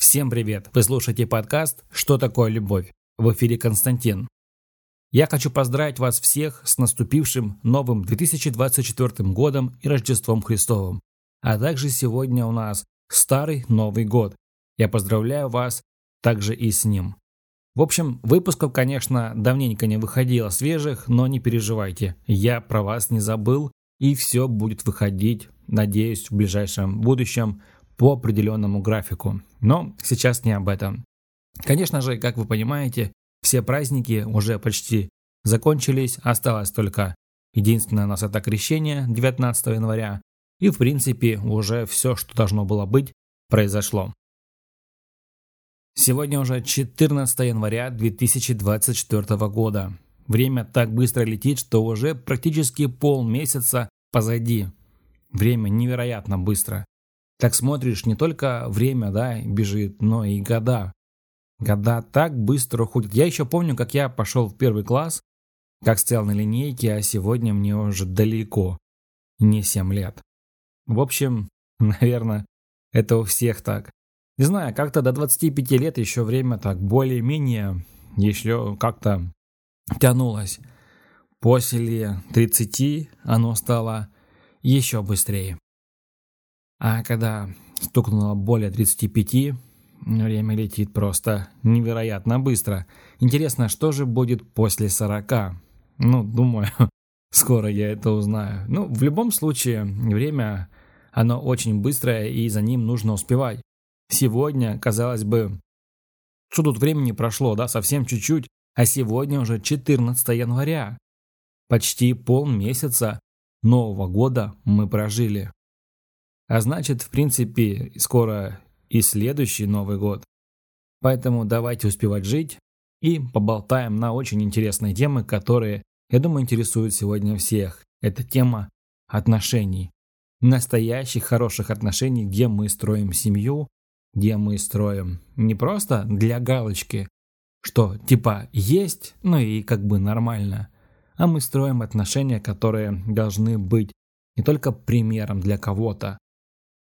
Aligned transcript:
Всем 0.00 0.30
привет! 0.30 0.70
Вы 0.72 0.82
слушаете 0.82 1.26
подкаст 1.26 1.84
«Что 1.92 2.16
такое 2.16 2.48
любовь?» 2.48 2.90
В 3.18 3.34
эфире 3.34 3.58
Константин. 3.58 4.28
Я 5.12 5.26
хочу 5.26 5.50
поздравить 5.50 5.98
вас 5.98 6.18
всех 6.18 6.62
с 6.64 6.78
наступившим 6.78 7.60
новым 7.62 8.06
2024 8.06 9.28
годом 9.28 9.76
и 9.82 9.88
Рождеством 9.88 10.40
Христовым. 10.40 11.00
А 11.42 11.58
также 11.58 11.90
сегодня 11.90 12.46
у 12.46 12.50
нас 12.50 12.86
Старый 13.12 13.66
Новый 13.68 14.06
год. 14.06 14.34
Я 14.78 14.88
поздравляю 14.88 15.50
вас 15.50 15.82
также 16.22 16.56
и 16.56 16.70
с 16.70 16.86
ним. 16.86 17.16
В 17.74 17.82
общем, 17.82 18.20
выпусков, 18.22 18.72
конечно, 18.72 19.34
давненько 19.36 19.86
не 19.86 19.98
выходило 19.98 20.48
свежих, 20.48 21.08
но 21.08 21.26
не 21.26 21.40
переживайте, 21.40 22.16
я 22.26 22.62
про 22.62 22.82
вас 22.82 23.10
не 23.10 23.20
забыл, 23.20 23.70
и 23.98 24.14
все 24.14 24.48
будет 24.48 24.86
выходить, 24.86 25.50
надеюсь, 25.66 26.30
в 26.30 26.34
ближайшем 26.34 27.02
будущем 27.02 27.60
по 28.00 28.14
определенному 28.14 28.80
графику. 28.80 29.42
Но 29.60 29.94
сейчас 30.02 30.42
не 30.46 30.52
об 30.52 30.70
этом. 30.70 31.04
Конечно 31.62 32.00
же, 32.00 32.16
как 32.16 32.38
вы 32.38 32.46
понимаете, 32.46 33.12
все 33.42 33.60
праздники 33.60 34.24
уже 34.26 34.58
почти 34.58 35.10
закончились, 35.44 36.16
осталось 36.22 36.70
только 36.70 37.14
единственное 37.52 38.04
у 38.04 38.08
нас 38.08 38.22
это 38.22 38.40
крещение 38.40 39.04
19 39.06 39.66
января, 39.66 40.22
и 40.60 40.70
в 40.70 40.78
принципе 40.78 41.36
уже 41.40 41.84
все, 41.84 42.16
что 42.16 42.34
должно 42.34 42.64
было 42.64 42.86
быть, 42.86 43.12
произошло. 43.50 44.14
Сегодня 45.94 46.40
уже 46.40 46.62
14 46.62 47.38
января 47.40 47.90
2024 47.90 49.36
года. 49.48 49.92
Время 50.26 50.64
так 50.64 50.90
быстро 50.94 51.24
летит, 51.24 51.58
что 51.58 51.84
уже 51.84 52.14
практически 52.14 52.86
полмесяца 52.86 53.90
позади. 54.10 54.68
Время 55.34 55.68
невероятно 55.68 56.38
быстро. 56.38 56.86
Так 57.40 57.54
смотришь, 57.54 58.04
не 58.04 58.14
только 58.14 58.66
время, 58.68 59.10
да, 59.10 59.40
бежит, 59.40 60.02
но 60.02 60.24
и 60.24 60.42
года. 60.42 60.92
Года 61.58 62.02
так 62.02 62.38
быстро 62.38 62.84
уходят. 62.84 63.14
Я 63.14 63.24
еще 63.24 63.46
помню, 63.46 63.74
как 63.74 63.94
я 63.94 64.10
пошел 64.10 64.46
в 64.46 64.56
первый 64.58 64.84
класс, 64.84 65.22
как 65.82 65.98
стоял 65.98 66.26
на 66.26 66.32
линейке, 66.32 66.92
а 66.92 67.02
сегодня 67.02 67.54
мне 67.54 67.74
уже 67.74 68.04
далеко. 68.04 68.76
Не 69.38 69.62
7 69.62 69.92
лет. 69.94 70.20
В 70.86 71.00
общем, 71.00 71.48
наверное, 71.78 72.44
это 72.92 73.16
у 73.16 73.24
всех 73.24 73.62
так. 73.62 73.90
Не 74.36 74.44
знаю, 74.44 74.74
как-то 74.74 75.00
до 75.00 75.12
25 75.12 75.70
лет 75.72 75.96
еще 75.96 76.24
время 76.24 76.58
так 76.58 76.78
более-менее 76.78 77.84
еще 78.16 78.76
как-то 78.76 79.32
тянулось. 79.98 80.60
После 81.40 82.20
30 82.34 83.08
оно 83.22 83.54
стало 83.54 84.08
еще 84.62 85.02
быстрее. 85.02 85.58
А 86.80 87.02
когда 87.04 87.50
стукнуло 87.78 88.34
более 88.34 88.70
35, 88.70 89.54
время 90.00 90.56
летит 90.56 90.94
просто 90.94 91.48
невероятно 91.62 92.40
быстро. 92.40 92.86
Интересно, 93.18 93.68
что 93.68 93.92
же 93.92 94.06
будет 94.06 94.50
после 94.54 94.88
40? 94.88 95.54
Ну, 95.98 96.24
думаю, 96.24 96.68
скоро 97.30 97.68
я 97.68 97.92
это 97.92 98.12
узнаю. 98.12 98.64
Ну, 98.68 98.86
в 98.86 99.02
любом 99.02 99.30
случае, 99.30 99.84
время, 99.84 100.68
оно 101.12 101.38
очень 101.38 101.80
быстрое, 101.80 102.28
и 102.28 102.48
за 102.48 102.62
ним 102.62 102.86
нужно 102.86 103.12
успевать. 103.12 103.60
Сегодня, 104.10 104.78
казалось 104.78 105.22
бы, 105.22 105.60
что 106.50 106.62
тут 106.62 106.78
времени 106.78 107.12
прошло, 107.12 107.54
да, 107.56 107.68
совсем 107.68 108.06
чуть-чуть, 108.06 108.48
а 108.74 108.86
сегодня 108.86 109.38
уже 109.38 109.60
14 109.60 110.28
января. 110.28 110.96
Почти 111.68 112.14
полмесяца 112.14 113.20
Нового 113.62 114.08
года 114.08 114.54
мы 114.64 114.88
прожили. 114.88 115.52
А 116.50 116.60
значит, 116.60 117.00
в 117.00 117.10
принципе, 117.10 117.92
скоро 117.96 118.58
и 118.88 119.02
следующий 119.02 119.66
Новый 119.66 119.98
год. 119.98 120.24
Поэтому 121.00 121.44
давайте 121.44 121.86
успевать 121.86 122.24
жить 122.24 122.58
и 123.00 123.20
поболтаем 123.20 123.94
на 123.94 124.12
очень 124.12 124.42
интересные 124.42 124.92
темы, 124.92 125.22
которые, 125.22 125.84
я 126.10 126.18
думаю, 126.18 126.42
интересуют 126.42 126.92
сегодня 126.92 127.36
всех. 127.36 127.84
Это 128.02 128.24
тема 128.24 128.68
отношений. 129.06 129.92
Настоящих 130.40 131.22
хороших 131.22 131.70
отношений, 131.70 132.26
где 132.26 132.48
мы 132.48 132.68
строим 132.68 133.12
семью, 133.12 133.68
где 134.12 134.36
мы 134.36 134.58
строим 134.58 135.20
не 135.36 135.54
просто 135.54 136.02
для 136.02 136.40
галочки, 136.40 137.06
что 137.62 137.96
типа 137.96 138.48
есть, 138.52 139.14
ну 139.22 139.38
и 139.38 139.62
как 139.62 139.86
бы 139.86 140.00
нормально, 140.00 140.68
а 141.14 141.28
мы 141.28 141.40
строим 141.40 141.80
отношения, 141.80 142.40
которые 142.40 143.04
должны 143.06 143.56
быть 143.56 143.92
не 144.36 144.42
только 144.42 144.72
примером 144.72 145.38
для 145.38 145.56
кого-то, 145.56 146.18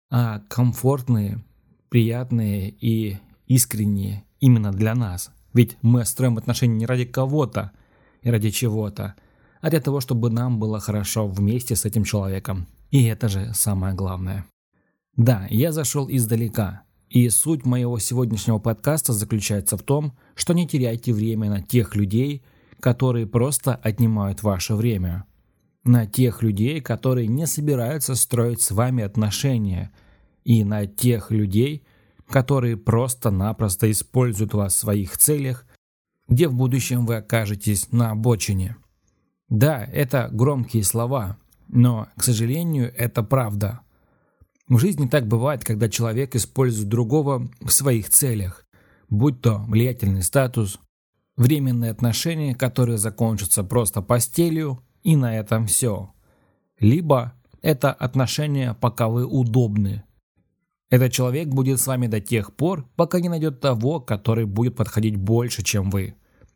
а 0.09 0.41
комфортные, 0.47 1.43
приятные 1.89 2.69
и 2.69 3.17
искренние 3.47 4.23
именно 4.39 4.71
для 4.71 4.95
нас. 4.95 5.31
Ведь 5.53 5.77
мы 5.81 6.05
строим 6.05 6.37
отношения 6.37 6.75
не 6.75 6.85
ради 6.85 7.05
кого-то 7.05 7.71
и 8.21 8.29
ради 8.29 8.51
чего-то, 8.51 9.15
а 9.61 9.69
для 9.69 9.79
того, 9.79 9.99
чтобы 9.99 10.29
нам 10.29 10.59
было 10.59 10.79
хорошо 10.79 11.27
вместе 11.27 11.75
с 11.75 11.85
этим 11.85 12.03
человеком. 12.03 12.67
И 12.91 13.03
это 13.05 13.27
же 13.27 13.53
самое 13.53 13.93
главное. 13.93 14.45
Да, 15.15 15.47
я 15.49 15.71
зашел 15.71 16.07
издалека. 16.09 16.83
И 17.09 17.29
суть 17.29 17.65
моего 17.65 17.97
сегодняшнего 17.99 18.59
подкаста 18.59 19.13
заключается 19.13 19.77
в 19.77 19.83
том, 19.83 20.17
что 20.35 20.53
не 20.53 20.67
теряйте 20.67 21.13
время 21.13 21.49
на 21.49 21.61
тех 21.61 21.95
людей, 21.95 22.43
которые 22.79 23.25
просто 23.25 23.75
отнимают 23.75 24.43
ваше 24.43 24.75
время 24.75 25.25
на 25.87 26.05
тех 26.05 26.43
людей, 26.43 26.81
которые 26.81 27.27
не 27.27 27.47
собираются 27.47 28.15
строить 28.15 28.61
с 28.61 28.71
вами 28.71 29.03
отношения, 29.03 29.91
и 30.43 30.63
на 30.63 30.85
тех 30.85 31.31
людей, 31.31 31.83
которые 32.29 32.77
просто-напросто 32.77 33.89
используют 33.91 34.53
вас 34.53 34.73
в 34.73 34.77
своих 34.77 35.17
целях, 35.17 35.65
где 36.27 36.47
в 36.47 36.53
будущем 36.53 37.05
вы 37.05 37.17
окажетесь 37.17 37.91
на 37.91 38.11
обочине. 38.11 38.75
Да, 39.49 39.83
это 39.83 40.29
громкие 40.31 40.83
слова, 40.83 41.37
но, 41.67 42.07
к 42.17 42.23
сожалению, 42.23 42.93
это 42.95 43.23
правда. 43.23 43.81
В 44.67 44.79
жизни 44.79 45.07
так 45.07 45.27
бывает, 45.27 45.63
когда 45.63 45.87
человек 45.87 46.35
использует 46.35 46.89
другого 46.89 47.49
в 47.61 47.69
своих 47.69 48.09
целях, 48.09 48.65
будь 49.09 49.41
то 49.41 49.59
влиятельный 49.67 50.23
статус, 50.23 50.79
временные 51.37 51.91
отношения, 51.91 52.55
которые 52.55 52.97
закончатся 52.97 53.63
просто 53.63 54.01
постелью 54.01 54.83
и 55.07 55.15
на 55.15 55.39
этом 55.39 55.67
все. 55.67 56.11
Либо 56.81 57.33
это 57.61 57.93
отношения, 57.93 58.73
пока 58.73 59.07
вы 59.07 59.25
удобны. 59.25 60.03
Этот 60.89 61.13
человек 61.13 61.47
будет 61.47 61.79
с 61.79 61.87
вами 61.87 62.07
до 62.07 62.19
тех 62.19 62.53
пор, 62.53 62.85
пока 62.97 63.21
не 63.21 63.29
найдет 63.29 63.61
того, 63.61 64.01
который 64.01 64.43
будет 64.43 64.75
подходить 64.75 65.15
больше, 65.15 65.63
чем 65.63 65.91
вы. 65.91 66.15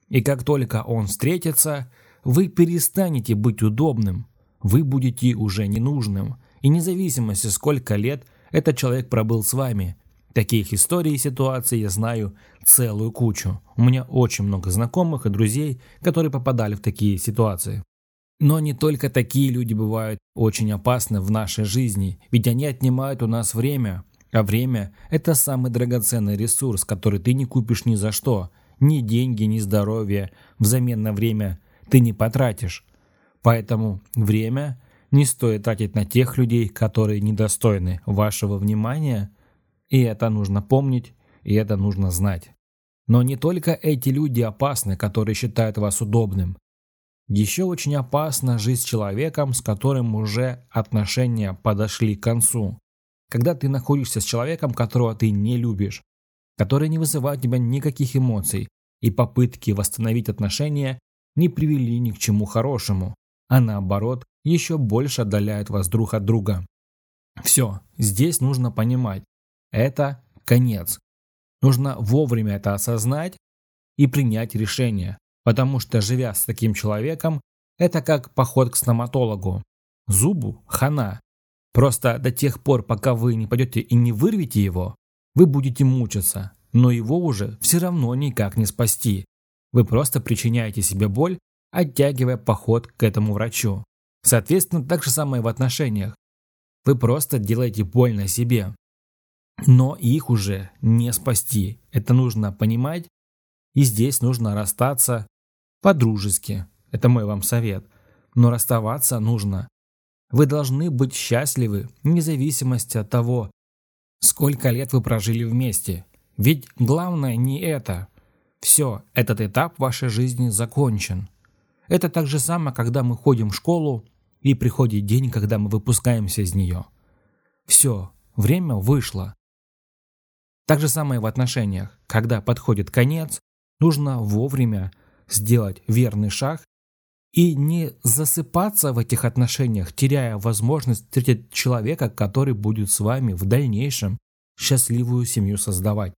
И 0.10 0.20
как 0.22 0.44
только 0.44 0.84
он 0.84 1.08
встретится, 1.08 1.90
вы 2.26 2.50
перестанете 2.50 3.36
быть 3.36 3.64
удобным, 3.64 4.28
вы 4.62 4.84
будете 4.84 5.34
уже 5.34 5.68
ненужным. 5.68 6.36
И 6.60 6.68
независимости, 6.68 7.48
сколько 7.48 7.96
лет 7.96 8.26
этот 8.52 8.78
человек 8.78 9.10
пробыл 9.10 9.44
с 9.44 9.54
вами. 9.54 9.96
Таких 10.34 10.74
историй 10.74 11.14
и 11.14 11.18
ситуаций 11.18 11.80
я 11.80 11.88
знаю 11.88 12.36
целую 12.66 13.14
кучу. 13.14 13.62
У 13.78 13.82
меня 13.82 14.04
очень 14.04 14.44
много 14.44 14.72
знакомых 14.72 15.26
и 15.26 15.30
друзей, 15.30 15.80
которые 16.02 16.32
попадали 16.32 16.76
в 16.76 16.82
такие 16.82 17.18
ситуации. 17.18 17.82
Но 18.42 18.60
не 18.60 18.74
только 18.74 19.12
такие 19.12 19.52
люди 19.52 19.76
бывают 19.76 20.18
очень 20.34 20.72
опасны 20.72 21.22
в 21.22 21.30
нашей 21.30 21.64
жизни, 21.64 22.20
ведь 22.32 22.48
они 22.48 22.66
отнимают 22.66 23.22
у 23.22 23.28
нас 23.28 23.54
время. 23.54 24.04
А 24.32 24.42
время– 24.42 24.96
это 25.12 25.36
самый 25.36 25.70
драгоценный 25.70 26.36
ресурс, 26.38 26.84
который 26.84 27.20
ты 27.20 27.36
не 27.36 27.46
купишь 27.46 27.86
ни 27.86 27.94
за 27.94 28.12
что. 28.12 28.50
Ни 28.80 29.02
деньги, 29.02 29.44
ни 29.44 29.60
здоровье 29.60 30.32
взамен 30.58 31.04
на 31.04 31.14
время 31.14 31.60
ты 31.92 32.00
не 32.00 32.14
потратишь. 32.14 32.84
Поэтому 33.44 34.02
время 34.16 34.82
не 35.12 35.26
стоит 35.26 35.66
тратить 35.66 35.94
на 35.94 36.06
тех 36.06 36.40
людей, 36.40 36.68
которые 36.68 37.22
недостойны 37.22 38.02
вашего 38.08 38.58
внимания. 38.58 39.30
И 39.88 40.02
это 40.02 40.32
нужно 40.32 40.64
помнить, 40.64 41.14
и 41.44 41.54
это 41.54 41.78
нужно 41.78 42.10
знать. 42.10 42.50
Но 43.06 43.22
не 43.22 43.36
только 43.36 43.74
эти 43.74 44.10
люди 44.10 44.42
опасны, 44.42 44.98
которые 44.98 45.36
считают 45.36 45.78
вас 45.78 46.02
удобным. 46.02 46.58
Еще 47.28 47.64
очень 47.64 47.96
опасно 47.96 48.58
жить 48.58 48.82
с 48.82 48.86
человеком, 48.86 49.54
с 49.54 49.62
которым 49.62 50.16
уже 50.16 50.66
отношения 50.70 51.54
подошли 51.54 52.16
к 52.16 52.24
концу. 52.24 52.78
Когда 53.30 53.56
ты 53.56 53.70
находишься 53.70 54.20
с 54.20 54.26
человеком, 54.26 54.74
которого 54.74 55.16
ты 55.16 55.32
не 55.32 55.58
любишь, 55.58 56.02
который 56.58 56.90
не 56.90 56.98
вызывает 56.98 57.40
у 57.40 57.44
тебя 57.44 57.58
никаких 57.58 58.16
эмоций, 58.16 58.68
и 59.02 59.10
попытки 59.10 59.72
восстановить 59.72 60.30
отношения 60.30 61.00
не 61.36 61.50
привели 61.50 62.00
ни 62.00 62.12
к 62.12 62.20
чему 62.20 62.46
хорошему, 62.46 63.16
а 63.48 63.60
наоборот, 63.60 64.26
еще 64.44 64.78
больше 64.78 65.22
отдаляют 65.22 65.70
вас 65.70 65.88
друг 65.88 66.14
от 66.14 66.26
друга. 66.26 66.66
Все, 67.44 67.82
здесь 67.98 68.42
нужно 68.42 68.72
понимать, 68.72 69.24
это 69.72 70.24
конец. 70.46 71.00
Нужно 71.62 71.96
вовремя 72.00 72.56
это 72.56 72.74
осознать 72.74 73.38
и 73.98 74.08
принять 74.08 74.56
решение. 74.56 75.18
Потому 75.44 75.80
что, 75.80 76.02
живя 76.02 76.34
с 76.34 76.46
таким 76.46 76.74
человеком, 76.74 77.42
это 77.78 78.02
как 78.02 78.34
поход 78.34 78.72
к 78.72 78.76
стоматологу. 78.76 79.64
Зубу– 80.08 80.64
хана. 80.68 81.20
Просто 81.74 82.20
до 82.20 82.32
тех 82.32 82.62
пор, 82.62 82.84
пока 82.84 83.14
вы 83.14 83.36
не 83.36 83.48
пойдете 83.48 83.80
и 83.80 83.96
не 83.96 84.12
вырвете 84.12 84.64
его, 84.64 84.96
Вы 85.34 85.46
будете 85.46 85.86
мучиться, 85.86 86.52
но 86.74 86.92
его 86.92 87.18
уже 87.18 87.58
все 87.62 87.78
равно 87.78 88.14
никак 88.16 88.58
не 88.58 88.66
спасти. 88.66 89.26
Вы 89.72 89.86
просто 89.86 90.20
причиняете 90.20 90.82
себе 90.82 91.08
боль, 91.08 91.38
оттягивая 91.72 92.36
поход 92.36 92.88
к 92.88 93.02
этому 93.04 93.34
врачу. 93.34 93.84
Соответственно, 94.24 94.86
так 94.86 95.04
же 95.04 95.10
самое 95.10 95.42
в 95.42 95.48
отношениях. 95.48 96.16
Вы 96.86 96.98
просто 96.98 97.40
делаете 97.40 97.84
больно 97.84 98.28
себе. 98.28 98.76
Но 99.66 99.96
их 99.96 100.30
уже 100.30 100.72
не 100.82 101.14
спасти. 101.14 101.80
Это 101.92 102.14
нужно 102.14 102.52
понимать. 102.52 103.08
И 103.74 103.84
здесь 103.84 104.22
нужно 104.22 104.56
расстаться 104.56 105.28
по-дружески. 105.82 106.66
Это 106.92 107.10
мой 107.10 107.26
вам 107.26 107.42
совет. 107.42 107.86
Но 108.36 108.50
расставаться 108.50 109.20
нужно. 109.20 109.68
Вы 110.30 110.46
должны 110.46 110.90
быть 110.90 111.14
счастливы, 111.14 111.90
вне 112.04 112.22
зависимости 112.22 112.98
от 112.98 113.10
того, 113.10 113.52
сколько 114.20 114.70
лет 114.70 114.94
вы 114.94 115.02
прожили 115.02 115.44
вместе. 115.44 116.06
Ведь 116.38 116.68
главное 116.78 117.36
не 117.36 117.62
это. 117.62 118.08
Все, 118.62 119.04
этот 119.14 119.42
этап 119.42 119.78
вашей 119.80 120.10
жизни 120.10 120.50
закончен. 120.50 121.30
Это 121.88 122.10
так 122.10 122.28
же 122.28 122.40
самое, 122.40 122.76
когда 122.76 123.04
мы 123.04 123.18
ходим 123.18 123.50
в 123.50 123.56
школу, 123.56 124.06
и 124.40 124.54
приходит 124.54 125.06
день, 125.06 125.30
когда 125.30 125.58
мы 125.58 125.70
выпускаемся 125.70 126.42
из 126.42 126.56
нее. 126.56 126.86
Все, 127.66 128.12
время 128.36 128.76
вышло. 128.76 129.36
Так 130.68 130.80
же 130.80 130.88
самое 130.88 131.20
в 131.20 131.26
отношениях. 131.26 132.00
Когда 132.08 132.42
подходит 132.42 132.90
конец, 132.90 133.40
нужно 133.82 134.20
вовремя 134.20 134.92
сделать 135.28 135.82
верный 135.88 136.30
шаг 136.30 136.64
и 137.34 137.56
не 137.56 137.92
засыпаться 138.04 138.94
в 138.94 138.98
этих 138.98 139.26
отношениях, 139.26 139.94
теряя 139.94 140.38
возможность 140.38 141.06
встретить 141.06 141.52
человека, 141.52 142.10
который 142.10 142.54
будет 142.54 142.92
с 142.92 143.00
вами 143.00 143.34
в 143.34 143.46
дальнейшем 143.46 144.18
счастливую 144.58 145.26
семью 145.26 145.58
создавать. 145.58 146.14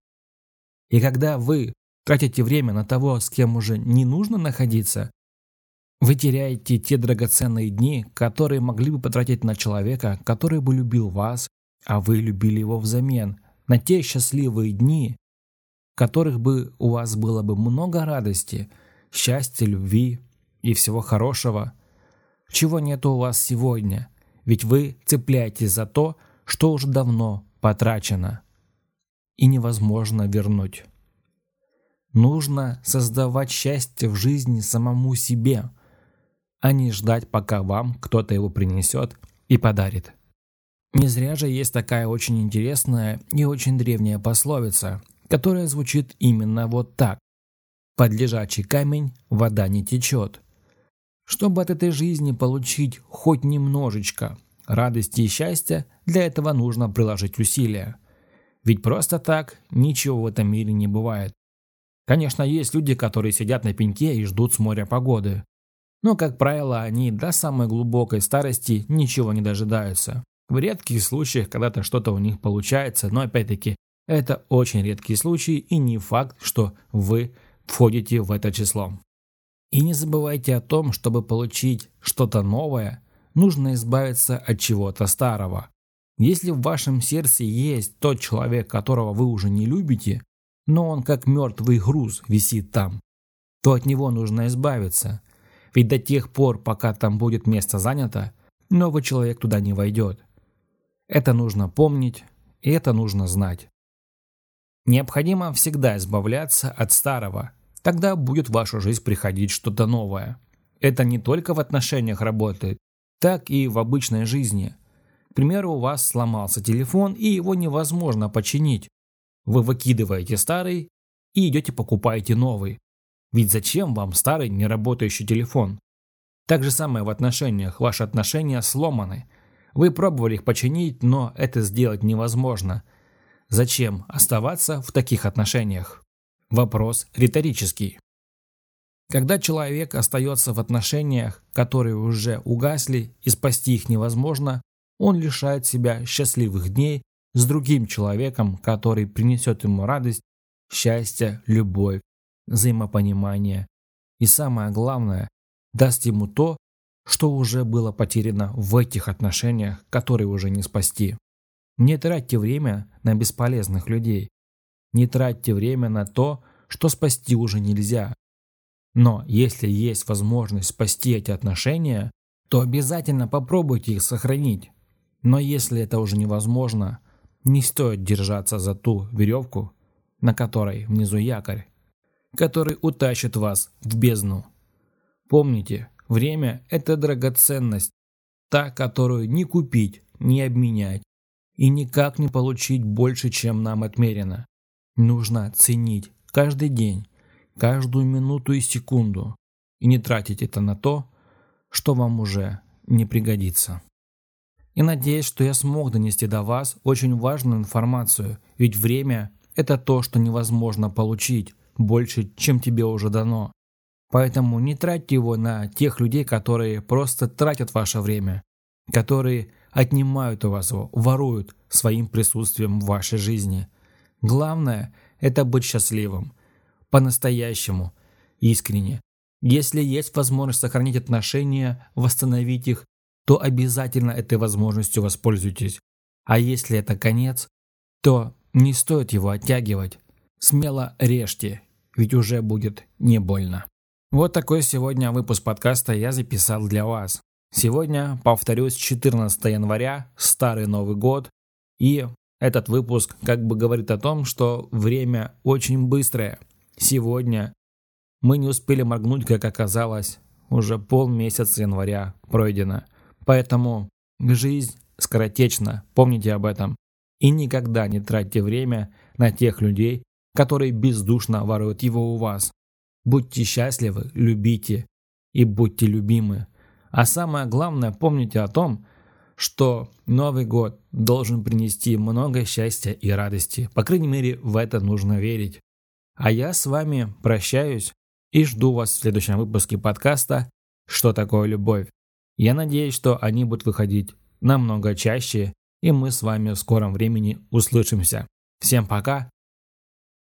И 0.90 1.00
когда 1.00 1.38
вы 1.38 1.72
тратите 2.04 2.42
время 2.42 2.72
на 2.72 2.84
того, 2.84 3.18
с 3.18 3.30
кем 3.30 3.56
уже 3.56 3.78
не 3.78 4.04
нужно 4.04 4.38
находиться, 4.38 5.10
вы 6.00 6.16
теряете 6.16 6.78
те 6.78 6.98
драгоценные 6.98 7.70
дни, 7.70 8.04
которые 8.12 8.60
могли 8.60 8.90
бы 8.90 9.00
потратить 9.00 9.44
на 9.44 9.54
человека, 9.54 10.20
который 10.24 10.60
бы 10.60 10.74
любил 10.74 11.08
вас, 11.08 11.48
а 11.86 12.00
вы 12.00 12.18
любили 12.18 12.58
его 12.58 12.78
взамен, 12.78 13.40
на 13.66 13.78
те 13.78 14.02
счастливые 14.02 14.72
дни, 14.72 15.16
которых 15.94 16.40
бы 16.40 16.72
у 16.78 16.90
вас 16.90 17.16
было 17.16 17.42
бы 17.42 17.56
много 17.56 18.04
радости, 18.04 18.70
счастья, 19.12 19.66
любви 19.66 20.20
и 20.62 20.74
всего 20.74 21.00
хорошего, 21.00 21.72
чего 22.50 22.80
нет 22.80 23.04
у 23.06 23.16
вас 23.16 23.38
сегодня, 23.40 24.08
ведь 24.44 24.64
вы 24.64 24.98
цепляетесь 25.04 25.72
за 25.72 25.86
то, 25.86 26.16
что 26.44 26.72
уже 26.72 26.86
давно 26.86 27.44
потрачено 27.60 28.42
и 29.36 29.46
невозможно 29.46 30.28
вернуть. 30.28 30.84
Нужно 32.12 32.80
создавать 32.84 33.50
счастье 33.50 34.08
в 34.08 34.14
жизни 34.14 34.60
самому 34.60 35.14
себе– 35.14 35.70
а 36.64 36.72
не 36.72 36.92
ждать, 36.92 37.28
пока 37.28 37.62
вам 37.62 37.92
кто-то 37.92 38.32
его 38.32 38.48
принесет 38.48 39.18
и 39.48 39.58
подарит. 39.58 40.14
Не 40.94 41.08
зря 41.08 41.36
же 41.36 41.46
есть 41.46 41.74
такая 41.74 42.06
очень 42.06 42.40
интересная 42.40 43.20
и 43.32 43.44
очень 43.44 43.76
древняя 43.76 44.18
пословица, 44.18 45.02
которая 45.28 45.66
звучит 45.66 46.14
именно 46.18 46.66
вот 46.66 46.96
так. 46.96 47.18
Под 47.96 48.12
лежачий 48.12 48.62
камень 48.62 49.12
вода 49.30 49.68
не 49.68 49.84
течет. 49.84 50.40
Чтобы 51.24 51.62
от 51.62 51.70
этой 51.70 51.90
жизни 51.90 52.32
получить 52.32 53.00
хоть 53.08 53.44
немножечко 53.44 54.36
радости 54.66 55.22
и 55.22 55.28
счастья, 55.28 55.86
для 56.06 56.26
этого 56.26 56.52
нужно 56.52 56.90
приложить 56.90 57.38
усилия. 57.38 57.96
Ведь 58.64 58.82
просто 58.82 59.18
так 59.18 59.60
ничего 59.70 60.22
в 60.22 60.26
этом 60.26 60.48
мире 60.48 60.72
не 60.72 60.86
бывает. 60.86 61.32
Конечно, 62.06 62.42
есть 62.42 62.74
люди, 62.74 62.94
которые 62.94 63.32
сидят 63.32 63.64
на 63.64 63.72
пеньке 63.72 64.14
и 64.14 64.24
ждут 64.24 64.54
с 64.54 64.58
моря 64.58 64.86
погоды. 64.86 65.44
Но, 66.02 66.16
как 66.16 66.36
правило, 66.36 66.82
они 66.82 67.10
до 67.10 67.32
самой 67.32 67.66
глубокой 67.66 68.20
старости 68.20 68.84
ничего 68.88 69.32
не 69.32 69.40
дожидаются. 69.40 70.22
В 70.48 70.58
редких 70.58 71.02
случаях 71.02 71.48
когда-то 71.48 71.82
что-то 71.82 72.12
у 72.12 72.18
них 72.18 72.40
получается, 72.40 73.08
но 73.08 73.22
опять-таки 73.22 73.76
это 74.06 74.44
очень 74.48 74.82
редкие 74.82 75.16
случаи 75.16 75.56
и 75.56 75.78
не 75.78 75.98
факт, 75.98 76.36
что 76.40 76.74
вы 76.92 77.34
входите 77.66 78.20
в 78.20 78.30
это 78.30 78.52
число. 78.52 78.92
И 79.70 79.80
не 79.80 79.94
забывайте 79.94 80.54
о 80.54 80.60
том, 80.60 80.92
чтобы 80.92 81.22
получить 81.22 81.90
что-то 82.00 82.42
новое, 82.42 83.02
нужно 83.34 83.74
избавиться 83.74 84.38
от 84.38 84.60
чего-то 84.60 85.06
старого. 85.06 85.70
Если 86.18 86.50
в 86.50 86.60
вашем 86.60 87.00
сердце 87.00 87.44
есть 87.44 87.98
тот 87.98 88.20
человек, 88.20 88.70
которого 88.70 89.12
вы 89.12 89.24
уже 89.26 89.50
не 89.50 89.66
любите, 89.66 90.22
но 90.66 90.88
он 90.88 91.02
как 91.02 91.26
мертвый 91.26 91.78
груз 91.78 92.22
висит 92.28 92.70
там, 92.70 93.00
то 93.62 93.72
от 93.72 93.86
него 93.86 94.10
нужно 94.10 94.46
избавиться– 94.46 95.20
ведь 95.74 95.88
до 95.88 95.98
тех 95.98 96.30
пор, 96.30 96.62
пока 96.62 96.94
там 96.94 97.18
будет 97.18 97.46
место 97.46 97.78
занято, 97.78 98.32
новый 98.70 99.02
человек 99.02 99.40
туда 99.40 99.60
не 99.60 99.72
войдет. 99.72 100.24
Это 101.08 101.32
нужно 101.32 101.68
помнить, 101.68 102.24
и 102.62 102.70
это 102.70 102.92
нужно 102.92 103.26
знать. 103.26 103.68
Необходимо 104.86 105.52
всегда 105.52 105.96
избавляться 105.96 106.70
от 106.70 106.92
старого. 106.92 107.52
Тогда 107.82 108.16
будет 108.16 108.48
в 108.48 108.52
вашу 108.52 108.80
жизнь 108.80 109.02
приходить 109.02 109.50
что-то 109.50 109.86
новое. 109.86 110.38
Это 110.80 111.04
не 111.04 111.18
только 111.18 111.54
в 111.54 111.60
отношениях 111.60 112.20
работает, 112.20 112.78
так 113.18 113.48
и 113.48 113.68
в 113.68 113.78
обычной 113.78 114.26
жизни. 114.26 114.74
К 115.30 115.34
примеру, 115.34 115.72
у 115.72 115.80
вас 115.80 116.06
сломался 116.06 116.62
телефон, 116.62 117.14
и 117.14 117.26
его 117.26 117.54
невозможно 117.54 118.28
починить. 118.28 118.88
Вы 119.46 119.62
выкидываете 119.62 120.36
старый 120.36 120.88
и 121.32 121.48
идете 121.48 121.72
покупаете 121.72 122.34
новый. 122.34 122.78
Ведь 123.32 123.50
зачем 123.50 123.94
вам 123.94 124.12
старый 124.12 124.48
неработающий 124.48 125.26
телефон? 125.26 125.80
Так 126.46 126.62
же 126.62 126.70
самое 126.70 127.04
в 127.04 127.08
отношениях. 127.08 127.80
Ваши 127.80 128.02
отношения 128.02 128.60
сломаны. 128.60 129.26
Вы 129.72 129.90
пробовали 129.90 130.34
их 130.34 130.44
починить, 130.44 131.02
но 131.02 131.32
это 131.36 131.62
сделать 131.62 132.02
невозможно. 132.02 132.84
Зачем 133.54 134.04
оставаться 134.08 134.82
в 134.82 134.90
таких 134.90 135.26
отношениях? 135.26 136.02
Вопрос 136.50 137.06
риторический. 137.14 138.00
Когда 139.08 139.38
человек 139.38 139.94
остается 139.94 140.52
в 140.52 140.58
отношениях, 140.58 141.40
которые 141.52 141.94
уже 141.94 142.40
угасли 142.44 143.14
и 143.22 143.30
спасти 143.30 143.76
их 143.76 143.88
невозможно, 143.88 144.60
он 144.98 145.20
лишает 145.20 145.66
себя 145.66 146.04
счастливых 146.04 146.70
дней 146.70 147.02
с 147.32 147.46
другим 147.46 147.86
человеком, 147.86 148.56
который 148.56 149.06
принесет 149.06 149.62
ему 149.62 149.86
радость, 149.86 150.22
счастье, 150.72 151.40
любовь, 151.46 152.00
взаимопонимание 152.48 153.68
и, 154.18 154.26
самое 154.26 154.72
главное, 154.72 155.28
даст 155.72 156.06
ему 156.06 156.26
то, 156.26 156.56
что 157.06 157.30
уже 157.30 157.62
было 157.62 157.92
потеряно 157.92 158.52
в 158.56 158.76
этих 158.76 159.06
отношениях, 159.06 159.84
которые 159.90 160.26
уже 160.26 160.50
не 160.50 160.62
спасти. 160.64 161.16
Не 161.76 161.98
тратьте 161.98 162.38
время 162.38 162.90
на 163.02 163.14
бесполезных 163.14 163.88
людей. 163.88 164.28
Не 164.92 165.06
тратьте 165.06 165.54
время 165.54 165.88
на 165.88 166.06
то, 166.06 166.42
что 166.68 166.88
спасти 166.88 167.34
уже 167.34 167.60
нельзя. 167.60 168.14
Но 168.94 169.24
если 169.26 169.68
есть 169.68 170.08
возможность 170.08 170.68
спасти 170.68 171.12
эти 171.12 171.30
отношения, 171.30 172.10
то 172.48 172.60
обязательно 172.60 173.26
попробуйте 173.26 173.94
их 173.94 174.02
сохранить. 174.02 174.70
Но 175.22 175.38
если 175.38 175.80
это 175.80 175.98
уже 175.98 176.16
невозможно, 176.16 177.00
не 177.42 177.60
стоит 177.62 178.04
держаться 178.04 178.58
за 178.58 178.74
ту 178.74 179.08
веревку, 179.12 179.72
на 180.20 180.32
которой 180.32 180.86
внизу 180.86 181.16
якорь 181.16 181.68
который 182.34 182.76
утащит 182.80 183.36
вас 183.36 183.70
в 183.80 183.96
бездну. 183.96 184.44
Помните, 185.28 185.88
время– 186.08 186.64
это 186.70 186.96
драгоценность, 186.96 187.90
та, 188.50 188.70
которую 188.70 189.28
не 189.30 189.44
купить, 189.44 190.02
не 190.18 190.42
обменять 190.42 191.02
и 191.56 191.68
никак 191.68 192.18
не 192.18 192.28
получить 192.28 192.84
больше, 192.84 193.30
чем 193.30 193.62
нам 193.62 193.82
отмерено. 193.82 194.46
Нужно 194.96 195.50
ценить 195.52 196.12
каждый 196.26 196.68
день, 196.68 197.08
каждую 197.58 198.06
минуту 198.06 198.52
и 198.52 198.60
секунду 198.60 199.36
и 199.80 199.86
не 199.86 199.98
тратить 199.98 200.42
это 200.42 200.60
на 200.60 200.76
то, 200.76 201.10
что 201.70 201.94
вам 201.94 202.20
уже 202.20 202.60
не 202.86 203.06
пригодится. 203.06 203.82
И 204.74 204.82
надеюсь, 204.82 205.24
что 205.24 205.44
я 205.44 205.54
смог 205.54 205.92
донести 205.92 206.26
до 206.26 206.42
вас 206.42 206.76
очень 206.82 207.16
важную 207.16 207.58
информацию, 207.58 208.38
ведь 208.58 208.76
время– 208.76 209.32
это 209.54 209.78
то, 209.78 210.02
что 210.02 210.18
невозможно 210.18 210.90
получить, 210.90 211.54
больше, 211.76 212.30
чем 212.36 212.60
тебе 212.60 212.84
уже 212.84 213.08
дано. 213.08 213.52
Поэтому 214.10 214.58
не 214.60 214.74
тратьте 214.74 215.16
его 215.16 215.36
на 215.36 215.68
тех 215.68 216.00
людей, 216.00 216.24
которые 216.24 216.80
просто 216.80 217.28
тратят 217.28 217.74
ваше 217.74 218.00
время, 218.00 218.42
которые 218.92 219.50
отнимают 219.74 220.44
у 220.44 220.50
вас 220.50 220.70
его, 220.70 220.88
воруют 220.92 221.54
своим 221.68 222.08
присутствием 222.08 222.80
в 222.80 222.86
вашей 222.86 223.18
жизни. 223.18 223.68
Главное– 224.22 224.94
это 225.20 225.44
быть 225.44 225.64
счастливым, 225.64 226.32
по-настоящему, 226.88 227.92
искренне. 228.40 229.00
Если 229.42 229.82
есть 229.82 230.16
возможность 230.16 230.60
сохранить 230.60 230.96
отношения, 230.96 231.86
восстановить 231.94 232.68
их, 232.68 232.86
то 233.26 233.42
обязательно 233.42 234.12
этой 234.12 234.38
возможностью 234.38 235.02
воспользуйтесь. 235.02 235.80
А 236.24 236.38
если 236.38 236.78
это 236.78 236.96
конец, 236.96 237.48
то 238.02 238.34
Не 238.54 238.72
стоит 238.72 239.12
его 239.12 239.30
оттягивать. 239.30 239.98
Смело 240.38 240.94
режьте, 241.00 241.62
ведь 241.96 242.14
уже 242.14 242.40
будет 242.40 242.84
не 243.00 243.18
больно. 243.18 243.64
Вот 244.12 244.32
такой 244.32 244.62
сегодня 244.62 245.10
выпуск 245.10 245.42
подкаста 245.42 245.92
я 245.92 246.12
записал 246.12 246.68
для 246.68 246.86
вас. 246.86 247.20
Сегодня, 247.56 248.18
повторюсь, 248.24 248.74
14 248.74 249.44
января, 249.44 250.10
старый 250.16 250.66
Новый 250.66 250.96
год, 250.96 251.30
и 251.78 252.04
этот 252.40 252.68
выпуск 252.68 253.16
как 253.22 253.46
бы 253.46 253.54
говорит 253.54 253.92
о 253.92 253.98
том, 253.98 254.24
что 254.24 254.68
время 254.72 255.36
очень 255.44 255.86
быстрое. 255.86 256.40
Сегодня 256.76 257.52
мы 258.22 258.38
не 258.38 258.48
успели 258.48 258.82
моргнуть, 258.82 259.24
как 259.24 259.44
оказалось, 259.44 260.18
уже 260.50 260.80
полмесяца 260.80 261.62
января 261.62 262.14
пройдено. 262.28 262.82
Поэтому 263.24 263.88
жизнь 264.18 264.76
скоротечна, 264.98 265.84
помните 265.94 266.32
об 266.32 266.46
этом. 266.46 266.74
И 267.20 267.30
никогда 267.30 267.86
не 267.86 268.00
тратьте 268.00 268.42
время 268.42 268.92
на 269.16 269.30
тех 269.30 269.62
людей, 269.62 270.02
которые 270.34 270.72
бездушно 270.72 271.44
воруют 271.44 271.84
его 271.84 272.14
у 272.14 272.16
вас. 272.16 272.50
Будьте 273.04 273.44
счастливы, 273.44 274.10
любите 274.12 274.86
и 275.32 275.44
будьте 275.44 275.86
любимы. 275.86 276.48
А 276.94 277.06
самое 277.06 277.46
главное, 277.46 277.90
помните 277.90 278.38
о 278.38 278.46
том, 278.46 278.86
что 279.34 279.90
Новый 280.06 280.44
год 280.44 280.80
должен 280.92 281.42
принести 281.42 281.96
много 281.96 282.44
счастья 282.44 282.92
и 282.92 283.10
радости. 283.10 283.68
По 283.74 283.82
крайней 283.82 284.06
мере, 284.06 284.38
в 284.40 284.56
это 284.56 284.78
нужно 284.78 285.18
верить. 285.18 285.58
А 286.14 286.30
я 286.30 286.52
с 286.52 286.66
вами 286.66 287.12
прощаюсь 287.20 287.92
и 288.30 288.44
жду 288.44 288.72
вас 288.72 288.92
в 288.92 289.00
следующем 289.00 289.38
выпуске 289.38 289.76
подкаста 289.76 290.48
«Что 290.86 291.12
такое 291.12 291.48
любовь?». 291.48 291.88
Я 292.36 292.54
надеюсь, 292.54 292.94
что 292.94 293.18
они 293.20 293.44
будут 293.44 293.66
выходить 293.66 294.14
намного 294.40 294.94
чаще, 294.94 295.52
и 295.82 295.90
мы 295.90 296.12
с 296.12 296.22
вами 296.22 296.50
в 296.50 296.56
скором 296.56 296.92
времени 296.92 297.40
услышимся. 297.50 298.28
Всем 298.60 298.86
пока 298.86 299.30